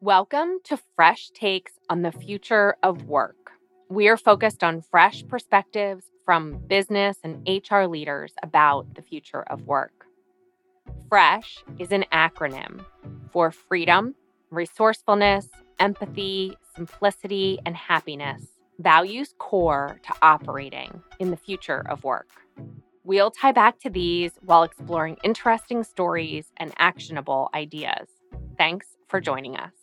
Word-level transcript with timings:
Welcome 0.00 0.60
to 0.62 0.78
Fresh 0.94 1.30
Takes 1.30 1.72
on 1.90 2.02
the 2.02 2.12
Future 2.12 2.76
of 2.84 3.06
Work. 3.06 3.50
We 3.88 4.06
are 4.06 4.16
focused 4.16 4.62
on 4.62 4.80
fresh 4.80 5.26
perspectives 5.26 6.04
from 6.24 6.58
business 6.68 7.18
and 7.24 7.44
HR 7.48 7.82
leaders 7.86 8.32
about 8.40 8.94
the 8.94 9.02
future 9.02 9.42
of 9.42 9.66
work. 9.66 10.06
FRESH 11.08 11.64
is 11.80 11.90
an 11.90 12.04
acronym 12.12 12.84
for 13.32 13.50
freedom, 13.50 14.14
resourcefulness, 14.50 15.48
empathy, 15.80 16.56
simplicity, 16.76 17.58
and 17.66 17.76
happiness, 17.76 18.46
values 18.78 19.34
core 19.38 19.98
to 20.04 20.14
operating 20.22 21.02
in 21.18 21.32
the 21.32 21.36
future 21.36 21.84
of 21.90 22.04
work. 22.04 22.28
We'll 23.02 23.32
tie 23.32 23.50
back 23.50 23.80
to 23.80 23.90
these 23.90 24.30
while 24.44 24.62
exploring 24.62 25.16
interesting 25.24 25.82
stories 25.82 26.52
and 26.56 26.72
actionable 26.78 27.50
ideas. 27.52 28.06
Thanks 28.56 28.86
for 29.08 29.20
joining 29.20 29.56
us. 29.56 29.77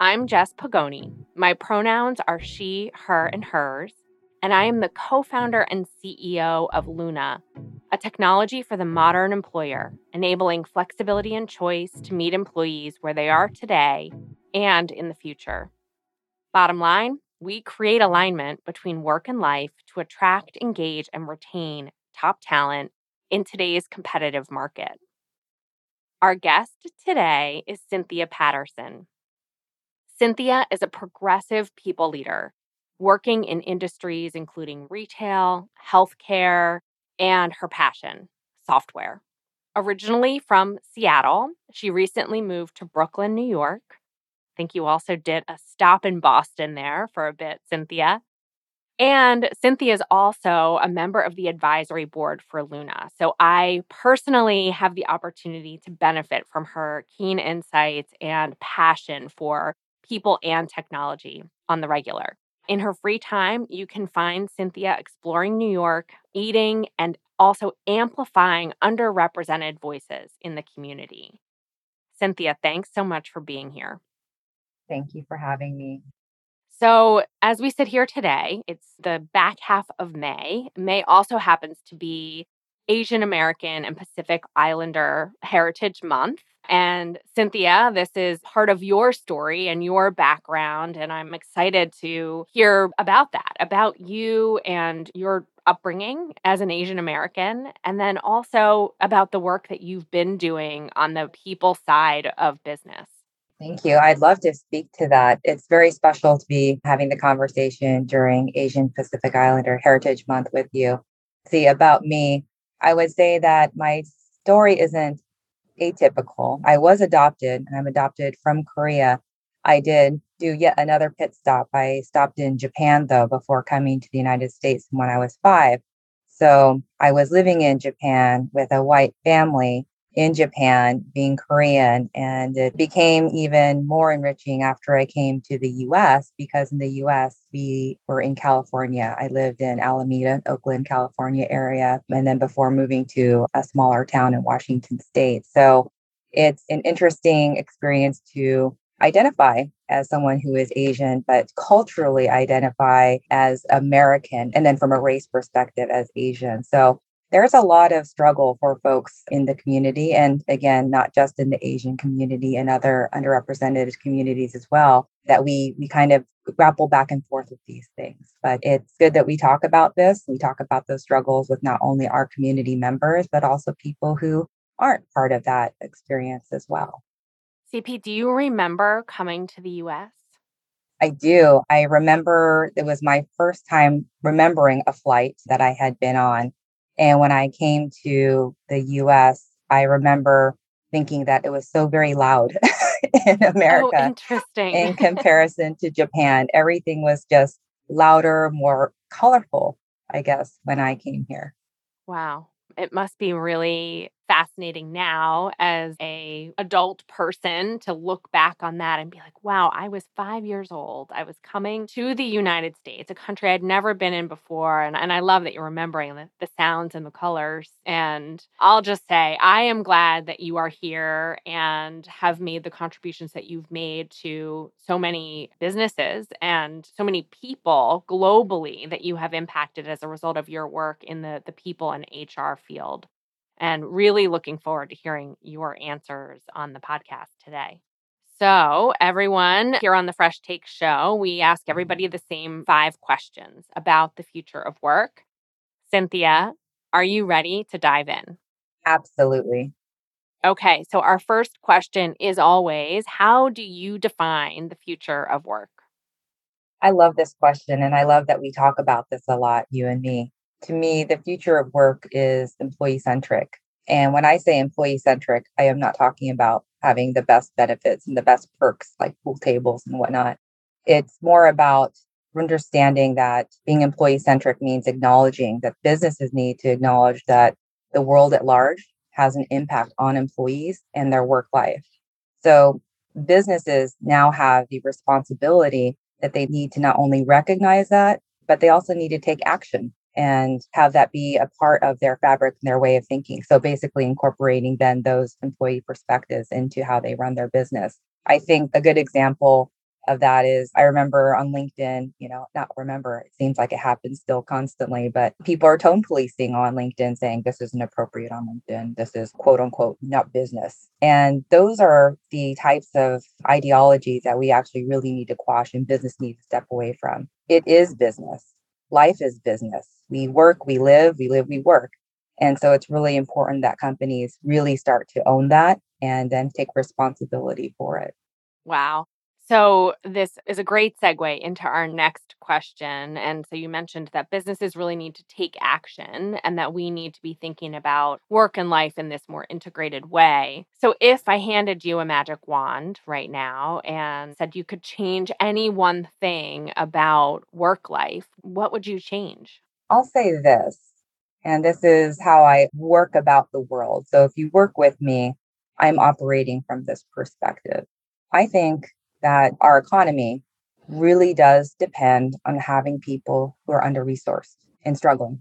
I'm 0.00 0.28
Jess 0.28 0.54
Pagoni. 0.54 1.12
My 1.34 1.54
pronouns 1.54 2.20
are 2.28 2.38
she, 2.38 2.92
her, 2.94 3.26
and 3.26 3.44
hers, 3.44 3.92
and 4.40 4.54
I 4.54 4.66
am 4.66 4.78
the 4.78 4.90
co 4.90 5.24
founder 5.24 5.62
and 5.62 5.88
CEO 5.88 6.68
of 6.72 6.86
Luna, 6.86 7.42
a 7.90 7.98
technology 7.98 8.62
for 8.62 8.76
the 8.76 8.84
modern 8.84 9.32
employer, 9.32 9.92
enabling 10.12 10.62
flexibility 10.62 11.34
and 11.34 11.48
choice 11.48 11.90
to 12.02 12.14
meet 12.14 12.32
employees 12.32 12.98
where 13.00 13.12
they 13.12 13.28
are 13.28 13.48
today 13.48 14.12
and 14.54 14.92
in 14.92 15.08
the 15.08 15.16
future. 15.16 15.72
Bottom 16.52 16.78
line, 16.78 17.18
we 17.40 17.60
create 17.60 18.00
alignment 18.00 18.64
between 18.64 19.02
work 19.02 19.26
and 19.26 19.40
life 19.40 19.72
to 19.92 20.00
attract, 20.00 20.56
engage, 20.62 21.08
and 21.12 21.26
retain 21.26 21.90
top 22.16 22.38
talent 22.40 22.92
in 23.32 23.42
today's 23.42 23.88
competitive 23.88 24.48
market. 24.48 25.00
Our 26.22 26.36
guest 26.36 26.88
today 27.04 27.64
is 27.66 27.80
Cynthia 27.90 28.28
Patterson. 28.28 29.08
Cynthia 30.18 30.66
is 30.72 30.82
a 30.82 30.88
progressive 30.88 31.74
people 31.76 32.08
leader 32.10 32.52
working 32.98 33.44
in 33.44 33.60
industries 33.60 34.34
including 34.34 34.88
retail, 34.90 35.68
healthcare, 35.90 36.80
and 37.20 37.52
her 37.52 37.68
passion, 37.68 38.28
software. 38.66 39.22
Originally 39.76 40.40
from 40.40 40.78
Seattle, 40.92 41.50
she 41.72 41.90
recently 41.90 42.42
moved 42.42 42.76
to 42.76 42.84
Brooklyn, 42.84 43.34
New 43.34 43.46
York. 43.46 43.82
I 43.90 44.54
think 44.56 44.74
you 44.74 44.86
also 44.86 45.14
did 45.14 45.44
a 45.46 45.56
stop 45.64 46.04
in 46.04 46.18
Boston 46.18 46.74
there 46.74 47.08
for 47.14 47.28
a 47.28 47.32
bit, 47.32 47.60
Cynthia. 47.70 48.20
And 48.98 49.48
Cynthia 49.60 49.94
is 49.94 50.02
also 50.10 50.80
a 50.82 50.88
member 50.88 51.20
of 51.20 51.36
the 51.36 51.46
advisory 51.46 52.04
board 52.04 52.42
for 52.42 52.64
Luna. 52.64 53.10
So 53.16 53.36
I 53.38 53.84
personally 53.88 54.70
have 54.70 54.96
the 54.96 55.06
opportunity 55.06 55.78
to 55.84 55.92
benefit 55.92 56.44
from 56.48 56.64
her 56.64 57.04
keen 57.16 57.38
insights 57.38 58.12
and 58.20 58.58
passion 58.58 59.28
for 59.28 59.76
people, 60.08 60.38
and 60.42 60.68
technology 60.68 61.44
on 61.68 61.80
the 61.80 61.88
regular. 61.88 62.36
In 62.68 62.80
her 62.80 62.92
free 62.92 63.18
time, 63.18 63.66
you 63.70 63.86
can 63.86 64.06
find 64.06 64.48
Cynthia 64.50 64.96
exploring 64.98 65.56
New 65.56 65.70
York, 65.70 66.10
eating, 66.34 66.86
and 66.98 67.16
also 67.38 67.72
amplifying 67.86 68.72
underrepresented 68.82 69.80
voices 69.80 70.32
in 70.42 70.54
the 70.54 70.64
community. 70.74 71.40
Cynthia, 72.18 72.56
thanks 72.62 72.90
so 72.92 73.04
much 73.04 73.30
for 73.30 73.40
being 73.40 73.70
here. 73.70 74.00
Thank 74.88 75.14
you 75.14 75.24
for 75.28 75.36
having 75.36 75.76
me. 75.76 76.02
So, 76.80 77.24
as 77.42 77.60
we 77.60 77.70
sit 77.70 77.88
here 77.88 78.06
today, 78.06 78.62
it's 78.66 78.94
the 79.02 79.26
back 79.32 79.58
half 79.60 79.86
of 79.98 80.14
May. 80.14 80.68
May 80.76 81.02
also 81.02 81.36
happens 81.38 81.78
to 81.88 81.96
be 81.96 82.46
Asian 82.88 83.22
American 83.22 83.84
and 83.84 83.96
Pacific 83.96 84.42
Islander 84.56 85.32
Heritage 85.42 86.02
Month. 86.02 86.42
And 86.68 87.18
Cynthia, 87.34 87.90
this 87.94 88.10
is 88.14 88.40
part 88.40 88.68
of 88.68 88.82
your 88.82 89.12
story 89.12 89.68
and 89.68 89.82
your 89.82 90.10
background. 90.10 90.96
And 90.96 91.12
I'm 91.12 91.32
excited 91.32 91.94
to 92.00 92.44
hear 92.52 92.90
about 92.98 93.32
that, 93.32 93.52
about 93.58 94.00
you 94.00 94.58
and 94.66 95.10
your 95.14 95.46
upbringing 95.66 96.34
as 96.44 96.60
an 96.60 96.70
Asian 96.70 96.98
American, 96.98 97.68
and 97.84 97.98
then 98.00 98.18
also 98.18 98.94
about 99.00 99.32
the 99.32 99.38
work 99.38 99.68
that 99.68 99.82
you've 99.82 100.10
been 100.10 100.36
doing 100.36 100.90
on 100.96 101.14
the 101.14 101.30
people 101.44 101.74
side 101.86 102.32
of 102.38 102.62
business. 102.64 103.06
Thank 103.58 103.84
you. 103.84 103.96
I'd 103.96 104.18
love 104.18 104.40
to 104.40 104.54
speak 104.54 104.88
to 104.98 105.08
that. 105.08 105.40
It's 105.44 105.66
very 105.68 105.90
special 105.90 106.38
to 106.38 106.46
be 106.46 106.80
having 106.84 107.08
the 107.08 107.18
conversation 107.18 108.04
during 108.04 108.52
Asian 108.54 108.88
Pacific 108.94 109.34
Islander 109.34 109.80
Heritage 109.82 110.24
Month 110.28 110.48
with 110.52 110.68
you. 110.72 111.00
See, 111.48 111.66
about 111.66 112.02
me, 112.02 112.44
I 112.80 112.94
would 112.94 113.10
say 113.10 113.38
that 113.38 113.76
my 113.76 114.04
story 114.42 114.78
isn't 114.78 115.20
atypical. 115.80 116.60
I 116.64 116.78
was 116.78 117.00
adopted 117.00 117.64
and 117.66 117.76
I'm 117.76 117.86
adopted 117.86 118.36
from 118.42 118.64
Korea. 118.64 119.20
I 119.64 119.80
did 119.80 120.20
do 120.38 120.52
yet 120.54 120.74
another 120.78 121.14
pit 121.18 121.34
stop. 121.34 121.68
I 121.74 122.02
stopped 122.06 122.38
in 122.38 122.58
Japan 122.58 123.06
though 123.08 123.26
before 123.26 123.62
coming 123.62 124.00
to 124.00 124.08
the 124.12 124.18
United 124.18 124.52
States 124.52 124.86
when 124.90 125.08
I 125.08 125.18
was 125.18 125.38
five. 125.42 125.80
So 126.28 126.82
I 127.00 127.10
was 127.10 127.32
living 127.32 127.62
in 127.62 127.80
Japan 127.80 128.48
with 128.52 128.70
a 128.70 128.82
white 128.82 129.14
family 129.24 129.86
in 130.14 130.34
Japan, 130.34 131.04
being 131.14 131.36
Korean. 131.36 132.10
And 132.14 132.56
it 132.56 132.76
became 132.76 133.28
even 133.28 133.86
more 133.86 134.12
enriching 134.12 134.62
after 134.62 134.96
I 134.96 135.04
came 135.04 135.40
to 135.42 135.58
the 135.58 135.68
US 135.68 136.32
because 136.36 136.72
in 136.72 136.78
the 136.78 136.88
US, 137.04 137.36
we 137.52 137.98
were 138.08 138.20
in 138.20 138.34
California. 138.34 139.14
I 139.18 139.28
lived 139.28 139.60
in 139.60 139.80
Alameda, 139.80 140.42
Oakland, 140.46 140.86
California 140.86 141.46
area. 141.48 142.00
And 142.10 142.26
then 142.26 142.38
before 142.38 142.70
moving 142.70 143.04
to 143.14 143.46
a 143.54 143.62
smaller 143.62 144.04
town 144.04 144.34
in 144.34 144.42
Washington 144.42 144.98
state. 145.00 145.46
So 145.46 145.90
it's 146.32 146.64
an 146.68 146.80
interesting 146.80 147.56
experience 147.56 148.20
to 148.34 148.76
identify 149.00 149.64
as 149.88 150.08
someone 150.08 150.40
who 150.40 150.54
is 150.54 150.72
Asian, 150.76 151.24
but 151.26 151.50
culturally 151.56 152.28
identify 152.28 153.18
as 153.30 153.64
American, 153.70 154.50
and 154.54 154.66
then 154.66 154.76
from 154.76 154.92
a 154.92 155.00
race 155.00 155.26
perspective 155.26 155.88
as 155.90 156.10
Asian. 156.16 156.62
So 156.64 157.00
there's 157.30 157.54
a 157.54 157.60
lot 157.60 157.92
of 157.92 158.06
struggle 158.06 158.56
for 158.60 158.78
folks 158.82 159.22
in 159.30 159.44
the 159.44 159.54
community 159.54 160.12
and 160.12 160.42
again 160.48 160.90
not 160.90 161.14
just 161.14 161.38
in 161.38 161.50
the 161.50 161.66
asian 161.66 161.96
community 161.96 162.56
and 162.56 162.70
other 162.70 163.08
underrepresented 163.14 163.98
communities 164.00 164.54
as 164.54 164.66
well 164.70 165.08
that 165.26 165.44
we 165.44 165.74
we 165.78 165.88
kind 165.88 166.12
of 166.12 166.24
grapple 166.56 166.88
back 166.88 167.10
and 167.10 167.22
forth 167.26 167.48
with 167.50 167.60
these 167.66 167.88
things 167.96 168.32
but 168.42 168.58
it's 168.62 168.94
good 168.98 169.12
that 169.14 169.26
we 169.26 169.36
talk 169.36 169.62
about 169.64 169.94
this 169.96 170.24
we 170.26 170.38
talk 170.38 170.60
about 170.60 170.86
those 170.86 171.02
struggles 171.02 171.48
with 171.48 171.62
not 171.62 171.78
only 171.82 172.08
our 172.08 172.26
community 172.26 172.74
members 172.74 173.26
but 173.30 173.44
also 173.44 173.74
people 173.78 174.14
who 174.14 174.48
aren't 174.78 175.04
part 175.12 175.32
of 175.32 175.44
that 175.44 175.74
experience 175.80 176.48
as 176.52 176.64
well 176.68 177.02
cp 177.72 178.00
do 178.00 178.10
you 178.10 178.30
remember 178.30 179.04
coming 179.06 179.46
to 179.46 179.60
the 179.60 179.70
us 179.70 180.10
I 181.00 181.10
do. 181.10 181.62
I 181.70 181.82
remember 181.82 182.72
it 182.76 182.84
was 182.84 183.02
my 183.02 183.24
first 183.36 183.66
time 183.68 184.06
remembering 184.22 184.82
a 184.86 184.92
flight 184.92 185.36
that 185.46 185.60
I 185.60 185.70
had 185.70 185.98
been 186.00 186.16
on. 186.16 186.52
And 186.98 187.20
when 187.20 187.32
I 187.32 187.48
came 187.48 187.90
to 188.04 188.54
the 188.68 188.80
US, 188.80 189.46
I 189.70 189.82
remember 189.82 190.56
thinking 190.90 191.26
that 191.26 191.44
it 191.44 191.50
was 191.50 191.68
so 191.68 191.86
very 191.86 192.14
loud 192.14 192.52
in 193.26 193.38
oh, 193.42 193.48
America. 193.48 193.96
Oh, 194.00 194.06
interesting. 194.06 194.74
in 194.74 194.94
comparison 194.96 195.76
to 195.76 195.90
Japan, 195.90 196.48
everything 196.54 197.02
was 197.02 197.24
just 197.30 197.58
louder, 197.88 198.50
more 198.52 198.92
colorful, 199.10 199.78
I 200.10 200.22
guess, 200.22 200.58
when 200.64 200.80
I 200.80 200.94
came 200.94 201.26
here. 201.28 201.54
Wow. 202.06 202.48
It 202.76 202.92
must 202.92 203.18
be 203.18 203.32
really 203.32 204.10
fascinating 204.28 204.92
now 204.92 205.50
as 205.58 205.96
a 206.00 206.52
adult 206.58 207.06
person 207.08 207.78
to 207.80 207.92
look 207.92 208.30
back 208.30 208.56
on 208.60 208.78
that 208.78 209.00
and 209.00 209.10
be 209.10 209.18
like 209.18 209.42
wow 209.42 209.70
i 209.74 209.88
was 209.88 210.04
five 210.14 210.44
years 210.44 210.70
old. 210.70 211.10
I 211.14 211.24
was 211.24 211.36
coming 211.42 211.86
to 211.88 212.14
the 212.14 212.24
united 212.24 212.76
states 212.76 213.10
a 213.10 213.14
country 213.14 213.50
i'd 213.50 213.62
never 213.62 213.94
been 213.94 214.12
in 214.12 214.28
before 214.28 214.82
and, 214.82 214.96
and 214.96 215.12
i 215.12 215.20
love 215.20 215.44
that 215.44 215.54
you're 215.54 215.64
remembering 215.64 216.14
the, 216.14 216.28
the 216.40 216.48
sounds 216.56 216.94
and 216.94 217.06
the 217.06 217.10
colors 217.10 217.70
and 217.86 218.46
i'll 218.60 218.82
just 218.82 219.06
say 219.08 219.38
i 219.40 219.62
am 219.62 219.82
glad 219.82 220.26
that 220.26 220.40
you 220.40 220.56
are 220.56 220.68
here 220.68 221.38
and 221.46 222.06
have 222.06 222.40
made 222.40 222.62
the 222.64 222.70
contributions 222.70 223.32
that 223.32 223.44
you've 223.46 223.70
made 223.70 224.10
to 224.10 224.70
so 224.86 224.98
many 224.98 225.50
businesses 225.58 226.26
and 226.42 226.88
so 226.96 227.02
many 227.02 227.26
people 227.42 228.04
globally 228.08 228.88
that 228.90 229.02
you 229.02 229.16
have 229.16 229.32
impacted 229.34 229.88
as 229.88 230.02
a 230.02 230.08
result 230.08 230.36
of 230.36 230.48
your 230.48 230.68
work 230.68 231.02
in 231.04 231.22
the, 231.22 231.42
the 231.46 231.52
people 231.52 231.92
and 231.92 232.06
hr 232.36 232.54
field 232.56 233.06
and 233.58 233.84
really 233.84 234.28
looking 234.28 234.58
forward 234.58 234.90
to 234.90 234.96
hearing 234.96 235.36
your 235.40 235.76
answers 235.80 236.40
on 236.54 236.72
the 236.72 236.80
podcast 236.80 237.30
today. 237.44 237.80
So, 238.38 238.92
everyone 239.00 239.74
here 239.80 239.94
on 239.94 240.06
the 240.06 240.12
Fresh 240.12 240.40
Take 240.40 240.64
Show, 240.66 241.16
we 241.16 241.40
ask 241.40 241.62
mm-hmm. 241.62 241.70
everybody 241.72 242.06
the 242.06 242.22
same 242.30 242.64
five 242.64 243.00
questions 243.00 243.66
about 243.74 244.14
the 244.16 244.22
future 244.22 244.60
of 244.60 244.76
work. 244.80 245.24
Cynthia, 245.90 246.52
are 246.92 247.04
you 247.04 247.24
ready 247.24 247.66
to 247.70 247.78
dive 247.78 248.08
in? 248.08 248.38
Absolutely. 248.86 249.72
Okay, 250.44 250.84
so 250.88 251.00
our 251.00 251.18
first 251.18 251.60
question 251.62 252.14
is 252.20 252.38
always 252.38 253.04
How 253.06 253.48
do 253.48 253.62
you 253.62 253.98
define 253.98 254.68
the 254.68 254.76
future 254.76 255.28
of 255.28 255.44
work? 255.44 255.70
I 256.80 256.90
love 256.90 257.16
this 257.16 257.34
question, 257.40 257.82
and 257.82 257.92
I 257.92 258.04
love 258.04 258.28
that 258.28 258.40
we 258.40 258.52
talk 258.52 258.78
about 258.78 259.06
this 259.10 259.22
a 259.28 259.36
lot, 259.36 259.66
you 259.70 259.88
and 259.88 260.00
me 260.00 260.32
to 260.62 260.72
me, 260.72 261.04
the 261.04 261.18
future 261.18 261.58
of 261.58 261.72
work 261.72 262.06
is 262.12 262.54
employee 262.60 262.98
centric. 262.98 263.58
And 263.88 264.12
when 264.12 264.24
I 264.24 264.36
say 264.36 264.58
employee 264.58 264.98
centric, 264.98 265.46
I 265.58 265.64
am 265.64 265.78
not 265.78 265.96
talking 265.96 266.30
about 266.30 266.64
having 266.82 267.14
the 267.14 267.22
best 267.22 267.52
benefits 267.56 268.06
and 268.06 268.16
the 268.16 268.22
best 268.22 268.48
perks 268.58 268.92
like 269.00 269.14
pool 269.24 269.38
tables 269.38 269.82
and 269.86 269.98
whatnot. 269.98 270.36
It's 270.86 271.16
more 271.22 271.46
about 271.46 271.94
understanding 272.36 273.14
that 273.14 273.48
being 273.66 273.82
employee 273.82 274.18
centric 274.18 274.60
means 274.60 274.86
acknowledging 274.86 275.60
that 275.62 275.74
businesses 275.82 276.32
need 276.32 276.58
to 276.60 276.68
acknowledge 276.68 277.24
that 277.26 277.54
the 277.92 278.02
world 278.02 278.34
at 278.34 278.44
large 278.44 278.86
has 279.12 279.34
an 279.34 279.46
impact 279.50 279.92
on 279.98 280.16
employees 280.16 280.82
and 280.94 281.12
their 281.12 281.24
work 281.24 281.48
life. 281.52 281.84
So 282.42 282.80
businesses 283.24 283.96
now 284.00 284.30
have 284.30 284.66
the 284.70 284.80
responsibility 284.84 285.96
that 286.20 286.34
they 286.34 286.46
need 286.46 286.72
to 286.72 286.80
not 286.80 286.96
only 286.98 287.24
recognize 287.24 287.88
that, 287.88 288.20
but 288.46 288.60
they 288.60 288.68
also 288.68 288.94
need 288.94 289.08
to 289.10 289.18
take 289.18 289.40
action 289.44 289.92
and 290.18 290.60
have 290.72 290.92
that 290.94 291.12
be 291.12 291.36
a 291.36 291.48
part 291.60 291.82
of 291.84 292.00
their 292.00 292.18
fabric 292.20 292.56
and 292.60 292.68
their 292.68 292.80
way 292.80 292.96
of 292.96 293.06
thinking. 293.06 293.42
So 293.44 293.60
basically 293.60 294.04
incorporating 294.04 294.76
then 294.78 295.02
those 295.02 295.36
employee 295.42 295.80
perspectives 295.80 296.48
into 296.50 296.84
how 296.84 296.98
they 296.98 297.14
run 297.14 297.36
their 297.36 297.48
business. 297.48 297.98
I 298.26 298.40
think 298.40 298.72
a 298.74 298.80
good 298.80 298.98
example 298.98 299.70
of 300.08 300.20
that 300.20 300.44
is 300.44 300.72
I 300.74 300.82
remember 300.82 301.36
on 301.36 301.52
LinkedIn, 301.52 302.12
you 302.18 302.28
know, 302.28 302.46
not 302.54 302.68
remember, 302.76 303.20
it 303.20 303.32
seems 303.38 303.58
like 303.58 303.72
it 303.72 303.78
happens 303.78 304.20
still 304.20 304.42
constantly, 304.42 305.08
but 305.08 305.34
people 305.44 305.68
are 305.68 305.78
tone 305.78 306.02
policing 306.02 306.54
on 306.54 306.74
LinkedIn 306.74 307.16
saying 307.16 307.42
this 307.44 307.60
isn't 307.60 307.80
appropriate 307.80 308.32
on 308.32 308.48
LinkedIn. 308.48 308.96
This 308.96 309.14
is 309.14 309.30
quote 309.30 309.60
unquote 309.60 309.98
not 310.02 310.32
business. 310.32 310.88
And 311.00 311.44
those 311.50 311.78
are 311.78 312.16
the 312.32 312.56
types 312.60 312.88
of 312.96 313.22
ideologies 313.48 314.22
that 314.24 314.38
we 314.38 314.50
actually 314.50 314.84
really 314.84 315.12
need 315.12 315.28
to 315.28 315.36
quash 315.36 315.74
and 315.74 315.86
business 315.86 316.16
needs 316.20 316.38
to 316.38 316.44
step 316.44 316.66
away 316.72 316.96
from. 316.98 317.28
It 317.48 317.62
is 317.68 317.94
business. 317.94 318.44
Life 318.90 319.18
is 319.20 319.38
business. 319.38 319.86
We 320.08 320.28
work, 320.28 320.66
we 320.66 320.78
live, 320.78 321.16
we 321.18 321.28
live, 321.28 321.48
we 321.48 321.58
work. 321.60 321.92
And 322.40 322.58
so 322.58 322.72
it's 322.72 322.88
really 322.88 323.16
important 323.16 323.62
that 323.62 323.78
companies 323.78 324.38
really 324.44 324.76
start 324.76 325.08
to 325.14 325.26
own 325.28 325.48
that 325.48 325.80
and 326.00 326.30
then 326.30 326.50
take 326.56 326.68
responsibility 326.74 327.74
for 327.76 327.98
it. 327.98 328.14
Wow. 328.64 329.06
So, 329.48 329.94
this 330.04 330.38
is 330.46 330.58
a 330.58 330.64
great 330.64 331.00
segue 331.00 331.40
into 331.40 331.62
our 331.62 331.88
next 331.88 332.34
question. 332.38 333.16
And 333.16 333.46
so, 333.48 333.56
you 333.56 333.70
mentioned 333.70 334.10
that 334.12 334.28
businesses 334.28 334.76
really 334.76 334.94
need 334.94 335.14
to 335.14 335.24
take 335.26 335.56
action 335.62 336.34
and 336.44 336.58
that 336.58 336.74
we 336.74 336.90
need 336.90 337.14
to 337.14 337.22
be 337.22 337.38
thinking 337.40 337.74
about 337.74 338.20
work 338.28 338.58
and 338.58 338.68
life 338.68 338.98
in 338.98 339.08
this 339.08 339.22
more 339.26 339.46
integrated 339.48 340.10
way. 340.10 340.66
So, 340.78 340.94
if 341.00 341.30
I 341.30 341.38
handed 341.38 341.82
you 341.82 341.98
a 341.98 342.04
magic 342.04 342.46
wand 342.46 343.00
right 343.06 343.30
now 343.30 343.80
and 343.80 344.36
said 344.36 344.54
you 344.54 344.64
could 344.64 344.82
change 344.82 345.32
any 345.40 345.70
one 345.70 346.08
thing 346.20 346.70
about 346.76 347.44
work 347.50 347.88
life, 347.88 348.26
what 348.42 348.70
would 348.72 348.86
you 348.86 349.00
change? 349.00 349.62
I'll 349.88 350.04
say 350.04 350.36
this, 350.36 350.78
and 351.42 351.64
this 351.64 351.82
is 351.82 352.20
how 352.20 352.44
I 352.44 352.68
work 352.74 353.14
about 353.14 353.50
the 353.52 353.60
world. 353.60 354.08
So, 354.08 354.24
if 354.24 354.32
you 354.36 354.50
work 354.52 354.76
with 354.76 355.00
me, 355.00 355.32
I'm 355.78 355.98
operating 355.98 356.64
from 356.66 356.84
this 356.84 357.02
perspective. 357.14 357.86
I 358.30 358.46
think 358.46 358.88
that 359.22 359.52
our 359.60 359.78
economy 359.78 360.42
really 360.88 361.34
does 361.34 361.74
depend 361.78 362.36
on 362.46 362.56
having 362.56 362.98
people 362.98 363.56
who 363.66 363.72
are 363.72 363.84
under 363.84 364.04
resourced 364.04 364.56
and 364.84 364.96
struggling. 364.96 365.38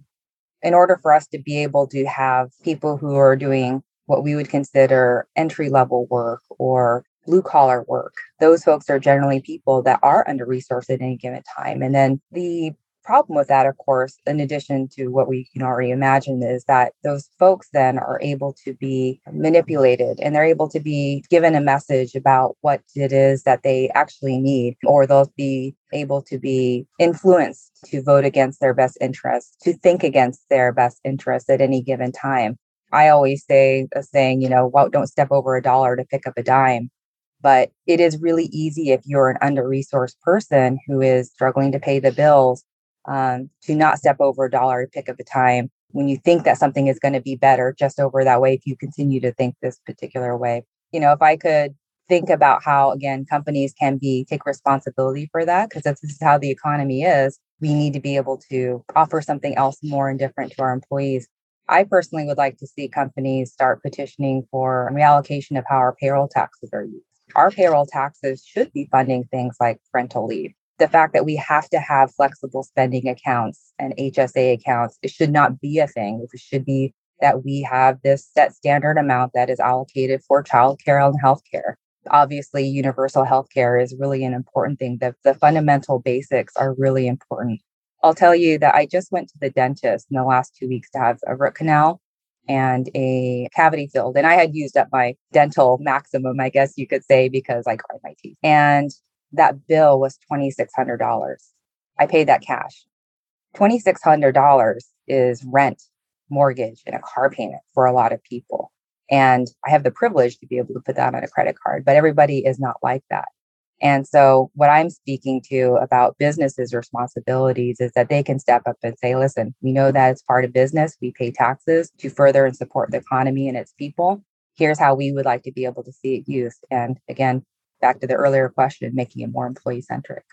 In 0.61 0.73
order 0.73 0.97
for 1.01 1.13
us 1.13 1.27
to 1.27 1.39
be 1.39 1.63
able 1.63 1.87
to 1.87 2.05
have 2.05 2.49
people 2.63 2.97
who 2.97 3.15
are 3.15 3.35
doing 3.35 3.83
what 4.07 4.23
we 4.23 4.35
would 4.35 4.49
consider 4.49 5.27
entry 5.35 5.69
level 5.69 6.07
work 6.07 6.41
or 6.57 7.03
blue 7.25 7.41
collar 7.41 7.83
work, 7.87 8.13
those 8.39 8.63
folks 8.63 8.89
are 8.89 8.99
generally 8.99 9.39
people 9.39 9.81
that 9.83 9.99
are 10.01 10.27
under 10.27 10.45
resourced 10.45 10.89
at 10.89 11.01
any 11.01 11.15
given 11.15 11.43
time. 11.57 11.81
And 11.81 11.93
then 11.93 12.21
the 12.31 12.73
problem 13.07 13.37
with 13.37 13.47
that, 13.47 13.65
of 13.65 13.77
course, 13.77 14.17
in 14.27 14.41
addition 14.41 14.89
to 14.89 15.07
what 15.07 15.29
we 15.29 15.47
can 15.53 15.63
already 15.63 15.91
imagine, 15.91 16.43
is 16.43 16.65
that 16.65 16.91
those 17.05 17.29
folks 17.39 17.69
then 17.71 17.97
are 17.97 18.19
able 18.21 18.53
to 18.65 18.73
be 18.73 19.21
manipulated 19.31 20.19
and 20.19 20.35
they're 20.35 20.43
able 20.43 20.67
to 20.67 20.81
be 20.81 21.23
given 21.29 21.55
a 21.55 21.61
message 21.61 22.15
about 22.15 22.57
what 22.59 22.81
it 22.95 23.13
is 23.13 23.43
that 23.43 23.63
they 23.63 23.89
actually 23.95 24.37
need, 24.37 24.75
or 24.85 25.07
they'll 25.07 25.31
be 25.37 25.73
able 25.93 26.21
to 26.21 26.37
be 26.37 26.85
influenced 26.99 27.71
to 27.85 28.03
vote 28.03 28.25
against 28.25 28.59
their 28.59 28.73
best 28.73 28.97
interests, 28.99 29.55
to 29.61 29.71
think 29.71 30.03
against 30.03 30.41
their 30.49 30.73
best 30.73 30.99
interests 31.05 31.49
at 31.49 31.61
any 31.61 31.81
given 31.81 32.11
time. 32.11 32.57
I 32.91 33.07
always 33.07 33.45
say 33.45 33.87
a 33.95 34.03
saying, 34.03 34.41
you 34.41 34.49
know, 34.49 34.67
well, 34.67 34.89
don't 34.89 35.07
step 35.07 35.29
over 35.31 35.55
a 35.55 35.61
dollar 35.61 35.95
to 35.95 36.03
pick 36.03 36.27
up 36.27 36.33
a 36.35 36.43
dime. 36.43 36.91
But 37.39 37.69
it 37.85 38.01
is 38.01 38.19
really 38.19 38.45
easy 38.45 38.91
if 38.91 39.01
you're 39.05 39.29
an 39.29 39.37
under 39.41 39.63
resourced 39.63 40.19
person 40.21 40.79
who 40.87 41.01
is 41.01 41.29
struggling 41.29 41.71
to 41.71 41.79
pay 41.79 41.99
the 41.99 42.11
bills 42.11 42.65
um, 43.07 43.49
to 43.63 43.75
not 43.75 43.97
step 43.97 44.17
over 44.19 44.45
a 44.45 44.51
dollar 44.51 44.85
to 44.85 44.91
pick 44.91 45.09
up 45.09 45.19
a 45.19 45.23
time 45.23 45.69
when 45.91 46.07
you 46.07 46.17
think 46.17 46.43
that 46.43 46.57
something 46.57 46.87
is 46.87 46.99
going 46.99 47.13
to 47.13 47.21
be 47.21 47.35
better 47.35 47.73
just 47.77 47.99
over 47.99 48.23
that 48.23 48.41
way 48.41 48.53
if 48.53 48.65
you 48.65 48.75
continue 48.75 49.19
to 49.21 49.31
think 49.33 49.55
this 49.61 49.79
particular 49.85 50.37
way. 50.37 50.63
You 50.91 50.99
know 50.99 51.11
if 51.11 51.21
i 51.21 51.35
could 51.35 51.75
think 52.07 52.29
about 52.29 52.63
how 52.63 52.91
again 52.91 53.25
companies 53.25 53.73
can 53.77 53.97
be 53.97 54.25
take 54.29 54.45
responsibility 54.45 55.27
for 55.31 55.43
that 55.45 55.69
because 55.69 55.83
this 55.83 56.01
is 56.03 56.17
how 56.21 56.37
the 56.37 56.49
economy 56.49 57.03
is 57.03 57.37
we 57.59 57.73
need 57.73 57.93
to 57.93 57.99
be 57.99 58.15
able 58.15 58.37
to 58.49 58.83
offer 58.95 59.21
something 59.21 59.55
else 59.55 59.77
more 59.83 60.09
and 60.09 60.19
different 60.19 60.51
to 60.53 60.61
our 60.61 60.73
employees. 60.73 61.27
I 61.67 61.83
personally 61.83 62.25
would 62.25 62.37
like 62.37 62.57
to 62.57 62.67
see 62.67 62.87
companies 62.87 63.51
start 63.51 63.81
petitioning 63.81 64.47
for 64.51 64.89
reallocation 64.93 65.57
of 65.57 65.65
how 65.67 65.77
our 65.77 65.95
payroll 65.95 66.27
taxes 66.27 66.69
are 66.71 66.83
used. 66.83 67.03
Our 67.35 67.51
payroll 67.51 67.85
taxes 67.85 68.45
should 68.45 68.71
be 68.71 68.87
funding 68.89 69.25
things 69.25 69.57
like 69.59 69.79
parental 69.91 70.25
leave 70.25 70.53
the 70.79 70.87
fact 70.87 71.13
that 71.13 71.25
we 71.25 71.35
have 71.35 71.69
to 71.69 71.79
have 71.79 72.13
flexible 72.13 72.63
spending 72.63 73.07
accounts 73.07 73.73
and 73.79 73.95
HSA 73.97 74.53
accounts, 74.53 74.97
it 75.01 75.09
should 75.09 75.31
not 75.31 75.59
be 75.59 75.79
a 75.79 75.87
thing. 75.87 76.25
It 76.31 76.39
should 76.39 76.65
be 76.65 76.93
that 77.19 77.43
we 77.43 77.61
have 77.61 78.01
this 78.03 78.29
set 78.31 78.53
standard 78.53 78.97
amount 78.97 79.33
that 79.33 79.49
is 79.49 79.59
allocated 79.59 80.21
for 80.27 80.43
childcare 80.43 81.03
and 81.03 81.19
healthcare. 81.21 81.73
Obviously, 82.09 82.65
universal 82.65 83.25
healthcare 83.25 83.81
is 83.81 83.95
really 83.99 84.23
an 84.23 84.33
important 84.33 84.79
thing. 84.79 84.99
The, 85.01 85.15
the 85.23 85.33
fundamental 85.33 85.99
basics 85.99 86.55
are 86.55 86.75
really 86.77 87.07
important. 87.07 87.61
I'll 88.03 88.13
tell 88.13 88.35
you 88.35 88.59
that 88.59 88.75
I 88.75 88.85
just 88.85 89.11
went 89.11 89.29
to 89.29 89.39
the 89.41 89.49
dentist 89.49 90.07
in 90.11 90.15
the 90.15 90.23
last 90.23 90.55
two 90.55 90.67
weeks 90.67 90.89
to 90.91 90.99
have 90.99 91.17
a 91.25 91.35
root 91.35 91.55
canal 91.55 91.99
and 92.47 92.89
a 92.95 93.49
cavity 93.53 93.87
filled. 93.87 94.15
And 94.15 94.27
I 94.27 94.35
had 94.35 94.55
used 94.55 94.77
up 94.77 94.87
my 94.91 95.15
dental 95.33 95.79
maximum, 95.81 96.39
I 96.39 96.49
guess 96.49 96.77
you 96.77 96.87
could 96.87 97.03
say, 97.03 97.27
because 97.27 97.65
I 97.67 97.75
cried 97.75 97.99
my 98.03 98.13
teeth. 98.21 98.37
And 98.43 98.91
that 99.33 99.67
bill 99.67 99.99
was 99.99 100.17
$2,600. 100.31 101.35
I 101.99 102.05
paid 102.05 102.27
that 102.27 102.41
cash. 102.41 102.85
$2,600 103.55 104.79
is 105.07 105.43
rent, 105.45 105.81
mortgage, 106.29 106.81
and 106.85 106.95
a 106.95 107.01
car 107.01 107.29
payment 107.29 107.61
for 107.73 107.85
a 107.85 107.93
lot 107.93 108.13
of 108.13 108.23
people. 108.23 108.71
And 109.09 109.47
I 109.65 109.69
have 109.69 109.83
the 109.83 109.91
privilege 109.91 110.37
to 110.39 110.47
be 110.47 110.57
able 110.57 110.73
to 110.73 110.81
put 110.81 110.95
that 110.95 111.15
on 111.15 111.23
a 111.23 111.27
credit 111.27 111.57
card, 111.63 111.85
but 111.85 111.95
everybody 111.95 112.39
is 112.39 112.59
not 112.59 112.77
like 112.83 113.03
that. 113.09 113.25
And 113.81 114.07
so, 114.07 114.49
what 114.55 114.69
I'm 114.71 114.89
speaking 114.89 115.41
to 115.49 115.75
about 115.75 116.17
businesses' 116.17 116.73
responsibilities 116.73 117.79
is 117.79 117.91
that 117.93 118.09
they 118.09 118.23
can 118.23 118.39
step 118.39 118.63
up 118.65 118.77
and 118.81 118.97
say, 118.97 119.15
listen, 119.15 119.53
we 119.61 119.71
know 119.71 119.91
that 119.91 120.11
it's 120.11 120.23
part 120.23 120.45
of 120.45 120.51
business. 120.53 120.97
We 120.99 121.11
pay 121.11 121.31
taxes 121.31 121.91
to 121.99 122.09
further 122.09 122.45
and 122.45 122.55
support 122.55 122.89
the 122.89 122.97
economy 122.97 123.47
and 123.47 123.55
its 123.55 123.73
people. 123.73 124.23
Here's 124.55 124.79
how 124.79 124.95
we 124.95 125.11
would 125.11 125.25
like 125.25 125.43
to 125.43 125.51
be 125.51 125.65
able 125.65 125.83
to 125.83 125.91
see 125.91 126.15
it 126.15 126.27
used. 126.27 126.65
And 126.71 126.97
again, 127.07 127.43
back 127.81 127.99
to 127.99 128.07
the 128.07 128.15
earlier 128.15 128.49
question, 128.49 128.95
making 128.95 129.21
it 129.23 129.31
more 129.31 129.47
employee 129.47 129.81
centric. 129.81 130.23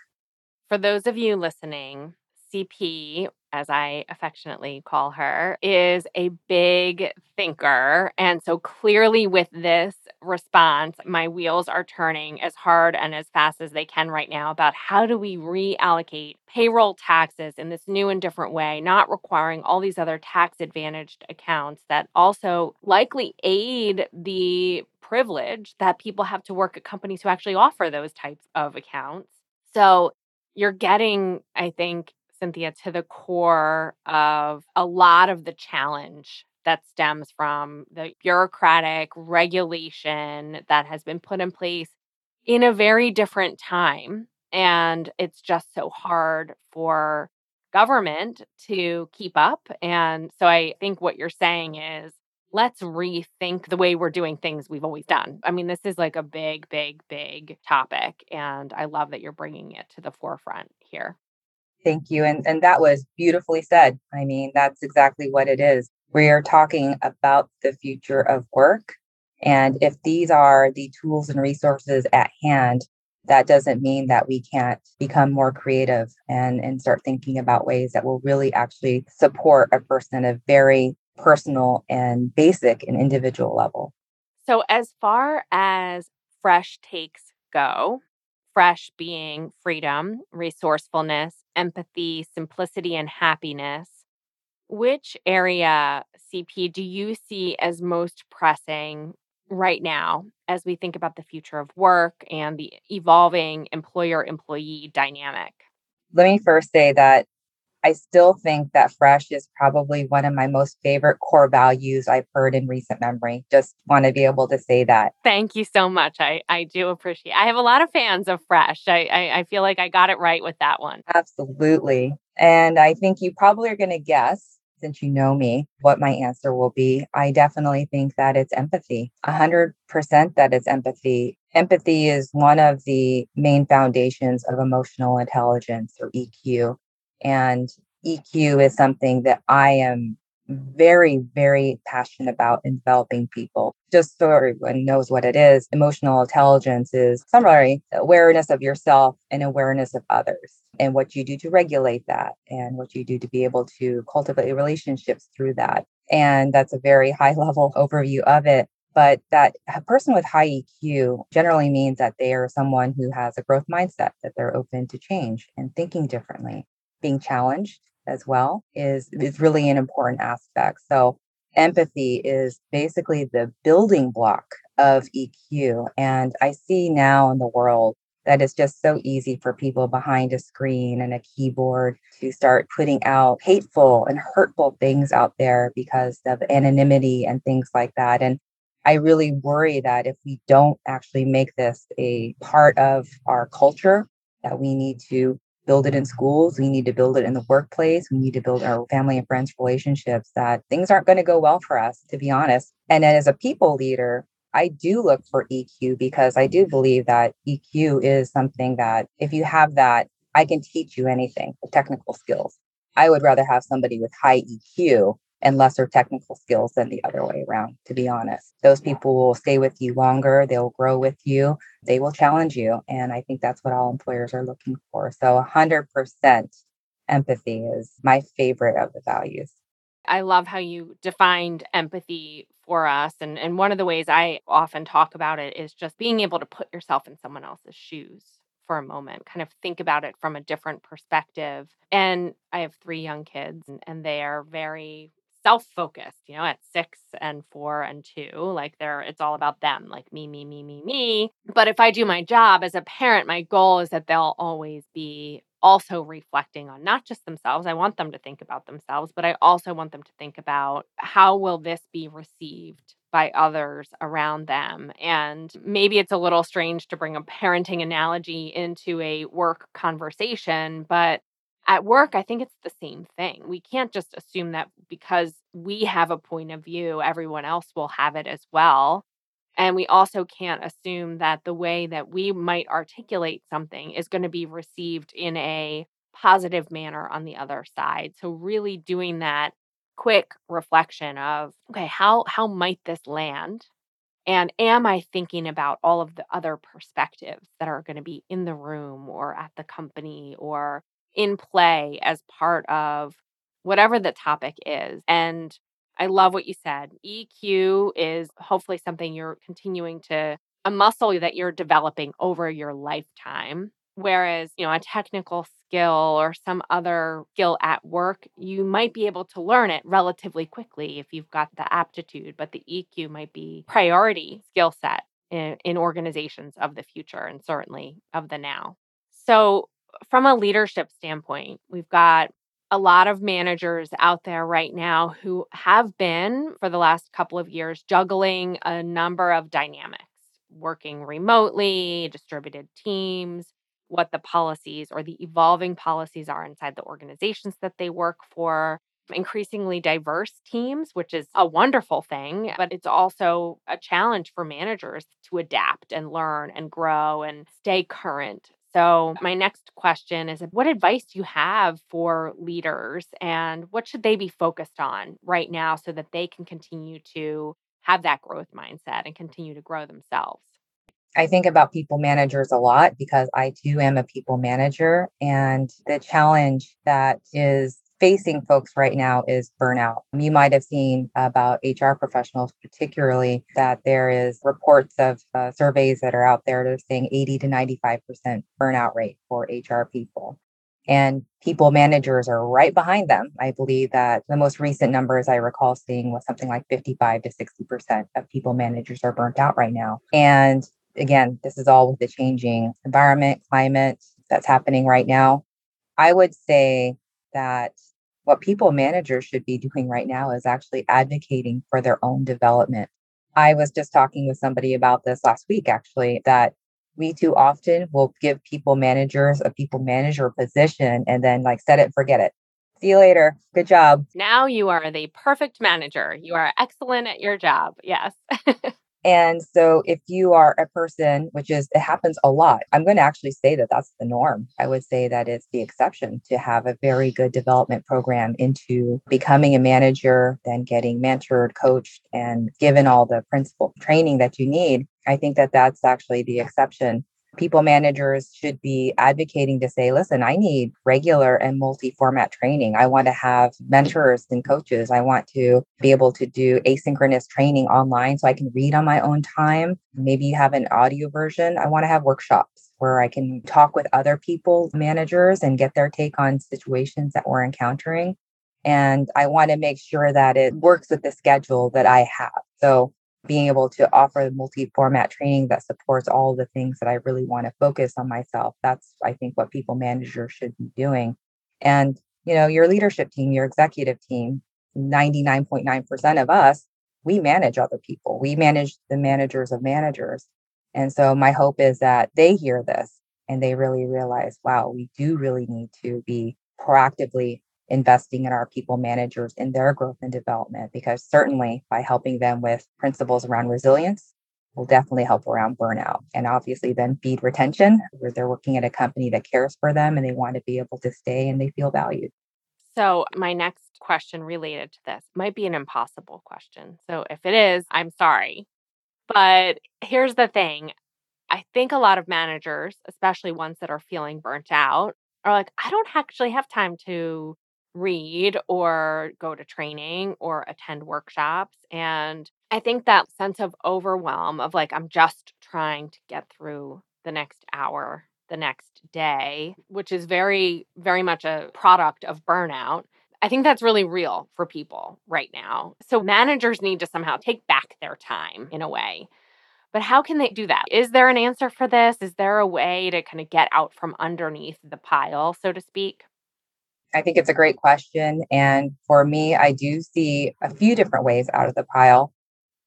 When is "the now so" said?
328.27-329.69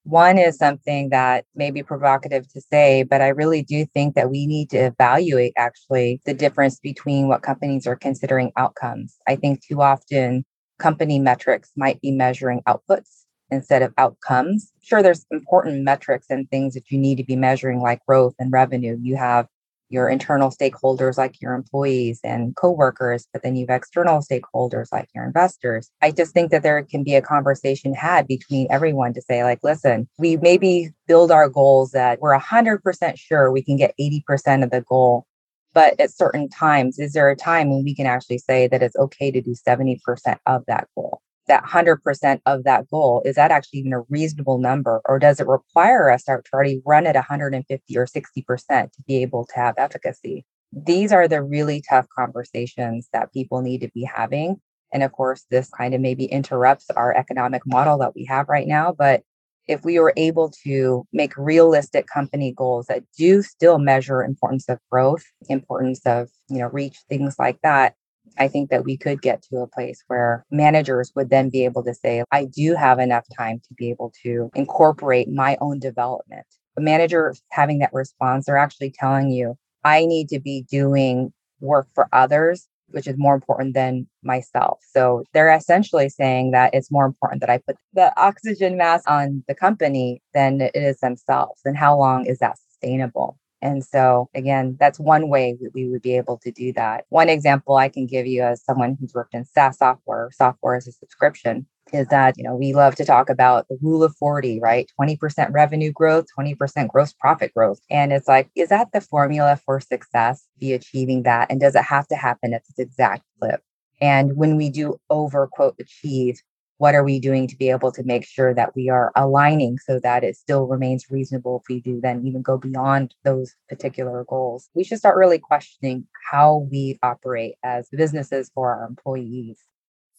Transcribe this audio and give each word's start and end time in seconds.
One 0.05 0.39
is 0.39 0.59
something 0.59 1.09
that 1.11 1.47
may 1.55 1.71
be 1.71 1.83
provocative 1.83 2.47
to 2.53 2.61
say, 2.61 3.05
but 3.05 3.23
I 3.23 3.29
really 3.29 3.63
do 3.63 3.87
think 3.87 4.15
that 4.15 4.31
we 4.31 4.47
need 4.47 4.71
to 4.71 4.79
evaluate 4.79 5.55
actually 5.57 6.21
the 6.27 6.35
difference 6.35 6.79
between 6.79 7.29
what 7.29 7.43
companies 7.43 7.87
are 7.87 7.97
considering 7.97 8.53
outcomes. 8.57 9.17
I 9.27 9.37
think 9.37 9.63
too 9.65 9.81
often 9.81 10.45
company 10.79 11.19
metrics 11.19 11.71
might 11.75 12.01
be 12.03 12.11
measuring 12.11 12.63
outputs 12.69 13.25
instead 13.51 13.83
of 13.83 13.95
outcomes. 13.97 14.73
Sure, 14.83 15.03
there's 15.03 15.27
important 15.31 15.85
metrics 15.85 16.27
and 16.29 16.49
things 16.51 16.75
that 16.75 16.91
you 16.91 16.99
need 16.99 17.17
to 17.17 17.25
be 17.25 17.37
measuring, 17.37 17.81
like 17.81 18.05
growth 18.07 18.35
and 18.39 18.53
revenue. 18.53 18.99
You 19.01 19.17
have 19.17 19.47
your 19.91 20.09
internal 20.09 20.51
stakeholders 20.51 21.17
like 21.17 21.41
your 21.41 21.55
employees 21.55 22.21
and 22.23 22.55
coworkers, 22.57 23.27
but 23.33 23.43
then 23.43 23.57
you've 23.57 23.71
external 23.71 24.21
stakeholders 24.21 24.89
like 24.93 25.09
your 25.15 25.25
investors. 25.25 25.91
I 26.03 26.11
just 26.11 26.33
think 26.33 26.51
that 26.51 26.63
there 26.63 26.83
can 26.83 27.05
be 27.05 27.15
a 27.15 27.23
conversation 27.23 27.95
had 27.95 28.27
between 28.27 28.67
everyone 28.71 29.15
to 29.15 29.23
say, 29.23 29.45
like, 29.45 29.61
listen, 29.63 30.09
we 30.19 30.37
maybe 30.37 30.91
build 31.07 31.31
our 31.31 31.49
goals 31.49 31.93
that 31.93 32.21
we're 32.21 32.39
100% 32.39 33.19
sure 33.19 33.51
we 33.51 33.63
can 33.63 33.77
get 33.77 33.95
80% 34.01 34.63
of 34.63 34.71
the 34.71 34.83
goal. 34.83 35.27
But 35.75 35.99
at 36.01 36.11
certain 36.11 36.49
times, 36.49 36.99
is 36.99 37.13
there 37.13 37.31
a 37.31 37.37
time 37.37 37.71
when 37.71 37.85
we 37.85 37.95
can 37.95 38.07
actually 38.07 38.39
say 38.39 38.69
that 38.69 38.83
it's 38.83 38.97
okay 38.97 39.31
to 39.31 39.41
do 39.41 39.55
70% 39.67 40.01
of 40.47 40.65
that 40.67 40.89
goal? 40.95 41.21
That 41.49 41.65
100% 41.65 42.41
of 42.47 42.65
that 42.65 42.89
goal, 42.89 43.23
is 43.25 43.37
that 43.37 43.51
actually 43.51 43.81
even 43.81 43.93
a 43.93 44.03
reasonable 44.09 44.59
number? 44.59 45.01
Or 45.07 45.19
does 45.19 45.41
it 45.41 45.47
require 45.47 46.11
us 46.11 46.25
to 46.25 46.41
already 46.53 46.81
run 46.85 47.07
at 47.07 47.15
150 47.15 47.99
or 47.99 48.07
60% 48.07 48.93
to 48.93 49.03
be 49.07 49.17
able 49.23 49.45
to 49.47 49.55
have 49.55 49.75
efficacy? 49.77 50.45
These 50.73 51.13
are 51.13 51.27
the 51.27 51.43
really 51.43 51.83
tough 51.89 52.07
conversations 52.17 53.09
that 53.13 53.33
people 53.33 53.63
need 53.63 53.81
to 53.81 53.91
be 53.95 54.05
having. 54.05 54.61
And 54.93 55.03
of 55.03 55.13
course, 55.13 55.45
this 55.51 55.69
kind 55.71 55.95
of 55.95 56.01
maybe 56.01 56.25
interrupts 56.25 56.91
our 56.91 57.15
economic 57.15 57.63
model 57.67 57.99
that 57.99 58.15
we 58.15 58.25
have 58.27 58.49
right 58.49 58.67
now. 58.67 58.95
But 58.97 59.23
if 59.67 59.85
we 59.85 60.01
were 60.01 60.15
able 60.17 60.51
to 60.65 61.07
make 61.13 61.37
realistic 61.37 62.07
company 62.07 62.53
goals 62.53 62.87
that 62.87 63.05
do 63.17 63.43
still 63.43 63.79
measure 63.79 64.23
importance 64.23 64.69
of 64.69 64.79
growth, 64.91 65.25
importance 65.49 66.01
of, 66.07 66.31
you 66.49 66.59
know, 66.59 66.69
reach, 66.69 66.99
things 67.09 67.37
like 67.39 67.59
that, 67.63 67.95
I 68.39 68.49
think 68.49 68.71
that 68.71 68.85
we 68.85 68.97
could 68.97 69.23
get 69.23 69.43
to 69.51 69.59
a 69.59 69.67
place 69.67 70.03
where 70.07 70.45
managers 70.51 71.13
would 71.15 71.31
then 71.31 71.51
be 71.51 71.65
able 71.65 71.85
to 71.85 71.95
say, 71.95 72.25
I 72.31 72.47
do 72.47 72.75
have 72.75 72.99
enough 72.99 73.25
time 73.37 73.61
to 73.69 73.75
be 73.75 73.91
able 73.91 74.13
to 74.23 74.51
incorporate 74.55 75.29
my 75.29 75.57
own 75.61 75.79
development. 75.79 76.47
A 76.77 76.81
manager 76.81 77.35
having 77.51 77.79
that 77.81 77.93
response, 77.93 78.47
they're 78.47 78.57
actually 78.57 78.91
telling 78.91 79.31
you, 79.31 79.57
I 79.85 80.07
need 80.07 80.29
to 80.31 80.41
be 80.41 80.67
doing 80.71 81.33
work 81.61 81.89
for 81.95 82.09
others, 82.13 82.69
which 82.89 83.07
is 83.07 83.17
more 83.19 83.35
important 83.35 83.75
than 83.75 84.07
myself. 84.23 84.79
So 84.93 85.25
they're 85.33 85.55
essentially 85.55 86.09
saying 86.09 86.53
that 86.53 86.75
it's 86.75 86.91
more 86.91 87.07
important 87.07 87.41
that 87.41 87.51
I 87.51 87.59
put 87.59 87.77
the 87.93 88.13
oxygen 88.21 88.77
mask 88.77 89.09
on 89.11 89.45
the 89.49 89.55
company 89.55 90.23
than 90.35 90.61
it 90.61 90.75
is 90.75 90.99
themselves. 91.01 91.61
And 91.65 91.77
how 91.77 91.99
long 91.99 92.27
is 92.27 92.39
that 92.39 92.57
sustainable? 92.71 93.39
And 93.61 93.85
so, 93.85 94.29
again, 94.35 94.77
that's 94.79 95.01
one 95.01 95.29
way 95.29 95.57
that 95.61 95.71
we 95.75 95.89
would 95.89 96.03
be 96.03 96.17
able 96.17 96.39
to 96.39 96.51
do 96.51 96.73
that. 96.75 97.05
One 97.09 97.29
example 97.29 97.77
I 97.77 97.89
can 97.89 98.07
give 98.07 98.27
you 98.27 98.43
as 98.43 98.63
someone 98.63 98.97
who's 98.99 99.15
worked 99.15 99.35
in 99.35 99.45
SaaS 99.45 99.79
software, 99.79 100.31
software 100.33 100.77
as 100.77 100.87
a 100.87 100.93
subscription, 100.93 101.67
is 101.93 102.07
that, 102.09 102.37
you 102.37 102.45
know, 102.45 102.55
we 102.55 102.75
love 102.75 102.95
to 102.97 103.05
talk 103.05 103.31
about 103.31 103.67
the 103.69 103.79
rule 103.81 104.03
of 104.03 104.15
40, 104.17 104.61
right? 104.61 104.91
20% 105.01 105.53
revenue 105.53 105.91
growth, 105.91 106.27
20% 106.39 106.89
gross 106.89 107.13
profit 107.15 107.53
growth. 107.55 107.81
And 107.91 108.13
it's 108.13 108.29
like, 108.29 108.51
is 108.55 108.69
that 108.69 108.93
the 108.93 109.01
formula 109.01 109.61
for 109.65 109.81
success? 109.81 110.47
Be 110.59 110.73
achieving 110.73 111.23
that? 111.23 111.51
And 111.51 111.61
does 111.61 111.75
it 111.75 111.85
have 111.85 112.07
to 112.09 112.17
happen 112.17 112.55
at 112.55 112.63
this 112.67 112.79
exact 112.79 113.25
clip? 113.41 113.63
And 114.01 114.37
when 114.37 114.57
we 114.57 114.71
do 114.71 115.01
over 115.11 115.49
quote 115.49 115.75
achieve, 115.81 116.41
what 116.79 116.95
are 116.95 117.05
we 117.05 117.21
doing 117.21 117.47
to 117.49 117.57
be 117.57 117.71
able 117.71 117.93
to 117.93 118.03
make 118.05 118.25
sure 118.25 118.55
that 118.55 118.75
we 118.75 118.89
are 118.89 119.13
aligning 119.17 119.79
so 119.79 120.01
that 120.01 120.25
it 120.25 120.37
still 120.37 120.67
remains 120.67 121.11
reasonable 121.11 121.61
if 121.63 121.69
we 121.69 121.81
do 121.81 122.01
then 122.01 122.25
even 122.27 122.41
go 122.41 122.57
beyond 122.57 123.15
those 123.25 123.55
particular 123.69 124.25
goals? 124.25 124.71
We 124.75 124.85
should 124.85 124.99
start 124.99 125.17
really 125.17 125.39
questioning 125.39 126.07
how 126.31 126.69
we 126.71 126.99
operate 127.03 127.57
as 127.63 127.89
businesses 127.91 128.51
for 128.55 128.75
our 128.75 128.87
employees. 128.87 129.59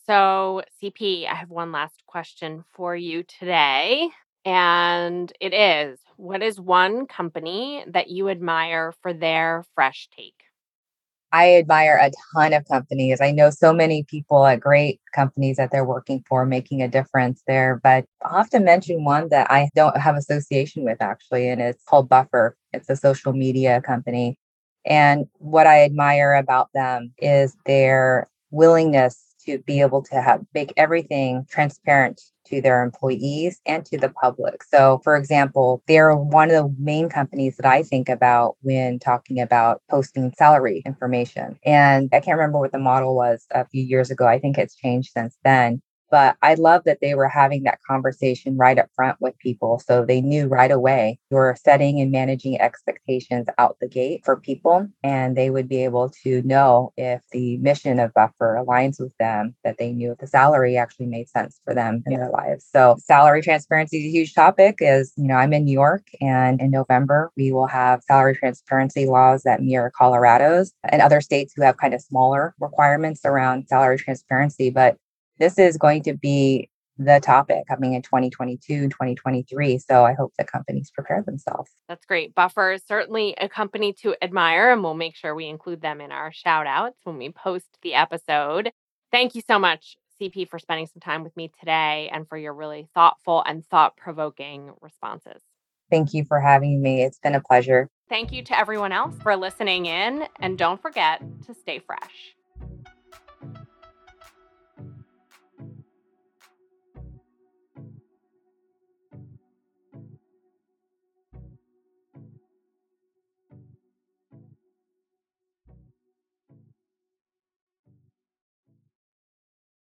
So, 0.06 0.64
CP, 0.82 1.28
I 1.28 1.36
have 1.36 1.50
one 1.50 1.72
last 1.72 2.04
question 2.08 2.64
for 2.74 2.96
you 2.96 3.24
today. 3.24 4.10
And 4.46 5.32
it 5.40 5.54
is 5.54 6.00
what 6.16 6.42
is 6.44 6.60
one 6.60 7.06
company 7.06 7.84
that 7.88 8.10
you 8.10 8.30
admire 8.30 8.94
for 9.02 9.14
their 9.14 9.64
fresh 9.76 10.10
take? 10.16 10.49
I 11.32 11.56
admire 11.56 12.00
a 12.02 12.12
ton 12.34 12.54
of 12.54 12.68
companies. 12.68 13.22
I 13.22 13.32
know 13.32 13.50
so 13.50 13.72
many 13.72 14.04
people 14.04 14.46
at 14.46 14.60
great 14.60 15.00
companies 15.14 15.58
that 15.58 15.72
they're 15.72 15.86
working 15.86 16.24
for 16.28 16.46
making 16.46 16.82
a 16.82 16.88
difference 16.88 17.44
there, 17.46 17.80
but 17.84 18.06
I'll 18.24 18.40
have 18.40 18.50
to 18.52 18.60
mention 18.60 19.04
one 19.04 19.30
that 19.30 19.50
I 19.52 19.70
don't 19.76 19.98
have 19.98 20.16
association 20.16 20.84
with 20.84 21.02
actually, 21.02 21.50
and 21.50 21.62
it's 21.62 21.84
called 21.84 22.10
Buffer. 22.10 22.56
It's 22.74 22.90
a 22.90 22.96
social 22.96 23.34
media 23.34 23.82
company. 23.82 24.38
And 24.86 25.28
what 25.38 25.68
I 25.68 25.84
admire 25.84 26.34
about 26.34 26.70
them 26.74 27.14
is 27.20 27.56
their 27.66 28.28
willingness 28.52 29.24
to 29.46 29.60
be 29.60 29.82
able 29.82 30.02
to 30.04 30.22
have 30.22 30.42
make 30.54 30.74
everything 30.78 31.46
transparent 31.50 32.22
to 32.50 32.62
their 32.62 32.84
employees 32.84 33.62
and 33.66 33.86
to 33.86 33.98
the 33.98 34.10
public. 34.10 34.64
So, 34.64 35.00
for 35.04 35.16
example, 35.16 35.84
they're 35.88 36.16
one 36.16 36.52
of 36.52 36.56
the 36.56 36.76
main 36.80 37.10
companies 37.10 37.58
that 37.58 37.66
I 37.66 37.84
think 37.84 38.10
about 38.10 38.58
when 38.62 39.00
talking 39.00 39.40
about 39.40 39.82
posting 39.90 40.34
salary 40.38 40.82
information. 40.86 41.60
And 41.66 42.10
I 42.12 42.20
can't 42.20 42.38
remember 42.38 42.60
what 42.60 42.72
the 42.72 42.80
model 42.80 43.16
was 43.16 43.46
a 43.52 43.66
few 43.66 43.84
years 43.84 44.12
ago. 44.12 44.28
I 44.28 44.40
think 44.40 44.58
it's 44.58 44.76
changed 44.76 45.12
since 45.14 45.38
then. 45.44 45.82
But 46.12 46.38
I 46.42 46.56
love 46.56 46.84
that 46.86 47.00
they 47.02 47.16
were 47.16 47.28
having 47.28 47.64
that 47.64 47.80
conversation 47.88 48.58
right 48.58 48.78
up 48.78 48.90
front 48.96 49.18
with 49.20 49.38
people. 49.40 49.80
So 49.80 50.06
they 50.06 50.22
knew 50.22 50.48
right 50.48 50.72
away 50.72 51.20
you're 51.30 51.56
setting 51.62 52.00
and 52.00 52.12
managing 52.12 52.60
expectations 52.60 53.48
out 53.58 53.78
the 53.80 53.88
gate 53.88 54.22
for 54.26 54.38
people. 54.38 54.88
And 55.04 55.36
they 55.36 55.50
would 55.50 55.68
be 55.68 55.84
able 55.84 56.10
to 56.24 56.42
know 56.44 56.94
if 56.98 57.22
the 57.32 57.58
mission 57.58 58.00
of 58.00 58.14
Buffer 58.14 58.64
aligns 58.64 59.00
with 59.00 59.16
them, 59.18 59.56
that 59.64 59.78
they 59.78 59.92
knew 59.92 60.12
if 60.12 60.18
the 60.18 60.28
salary 60.28 60.78
actually 60.78 61.08
made 61.08 61.30
sense 61.30 61.60
for 61.66 61.74
them 61.74 62.04
in 62.06 62.14
their 62.18 62.30
lives. 62.30 62.66
So 62.72 62.98
salary 63.00 63.42
transparency 63.42 64.00
is 64.00 64.06
a 64.06 64.10
huge 64.10 64.34
topic 64.34 64.78
is, 64.80 65.14
you 65.16 65.28
know, 65.28 65.36
I'm 65.36 65.54
in 65.54 65.66
New 65.66 65.74
York 65.74 66.08
and 66.22 66.60
in 66.62 66.72
November 66.72 67.32
we 67.38 67.52
will 67.52 67.68
have 67.68 68.04
salary 68.04 68.36
transparency 68.36 69.06
laws 69.06 69.44
that 69.44 69.62
mirror 69.62 69.92
Colorado's 69.98 70.74
and 70.84 71.02
other 71.02 71.22
states 71.22 71.54
who 71.56 71.64
have 71.64 71.78
kind 71.78 71.94
of 71.94 72.02
smaller 72.02 72.56
requirements 72.60 73.22
around 73.26 73.68
salary 73.68 73.98
transparency. 73.98 74.70
But 74.70 74.98
this 75.40 75.58
is 75.58 75.78
going 75.78 76.04
to 76.04 76.14
be 76.14 76.70
the 77.00 77.20
topic 77.24 77.64
coming 77.68 77.94
in 77.94 78.02
2022 78.02 78.74
and 78.74 78.92
2023. 78.92 79.78
So 79.80 80.06
I 80.06 80.14
hope 80.14 80.34
that 80.38 80.52
companies 80.52 80.92
prepare 80.94 81.24
themselves. 81.24 81.72
That's 81.88 82.06
great. 82.06 82.36
Buffer 82.36 82.74
is 82.74 82.84
certainly 82.86 83.34
a 83.40 83.48
company 83.48 83.94
to 84.02 84.16
admire, 84.22 84.72
and 84.72 84.84
we'll 84.84 84.96
make 84.96 85.16
sure 85.16 85.34
we 85.34 85.48
include 85.48 85.82
them 85.82 86.02
in 86.02 86.12
our 86.12 86.32
shout 86.34 86.68
outs 86.68 86.98
when 87.06 87.18
we 87.18 87.32
post 87.32 87.78
the 87.82 87.94
episode. 87.94 88.72
Thank 89.12 89.34
you 89.34 89.42
so 89.48 89.58
much, 89.58 89.96
CP, 90.22 90.50
for 90.50 90.60
spending 90.60 90.88
some 90.88 91.00
time 91.00 91.24
with 91.24 91.36
me 91.38 91.50
today 91.58 92.10
and 92.12 92.28
for 92.28 92.38
your 92.38 92.54
really 92.54 92.90
thoughtful 92.94 93.44
and 93.46 93.66
thought 93.66 93.96
provoking 93.96 94.72
responses. 94.82 95.42
Thank 95.90 96.14
you 96.14 96.26
for 96.26 96.40
having 96.40 96.82
me. 96.82 97.02
It's 97.02 97.18
been 97.18 97.34
a 97.34 97.42
pleasure. 97.42 97.90
Thank 98.10 98.34
you 98.34 98.44
to 98.44 98.60
everyone 98.60 98.92
else 98.92 99.16
for 99.24 99.36
listening 99.38 99.86
in, 99.86 100.28
and 100.42 100.58
don't 100.58 100.82
forget 100.82 101.22
to 101.48 101.54
stay 101.54 101.80
fresh. 101.80 102.36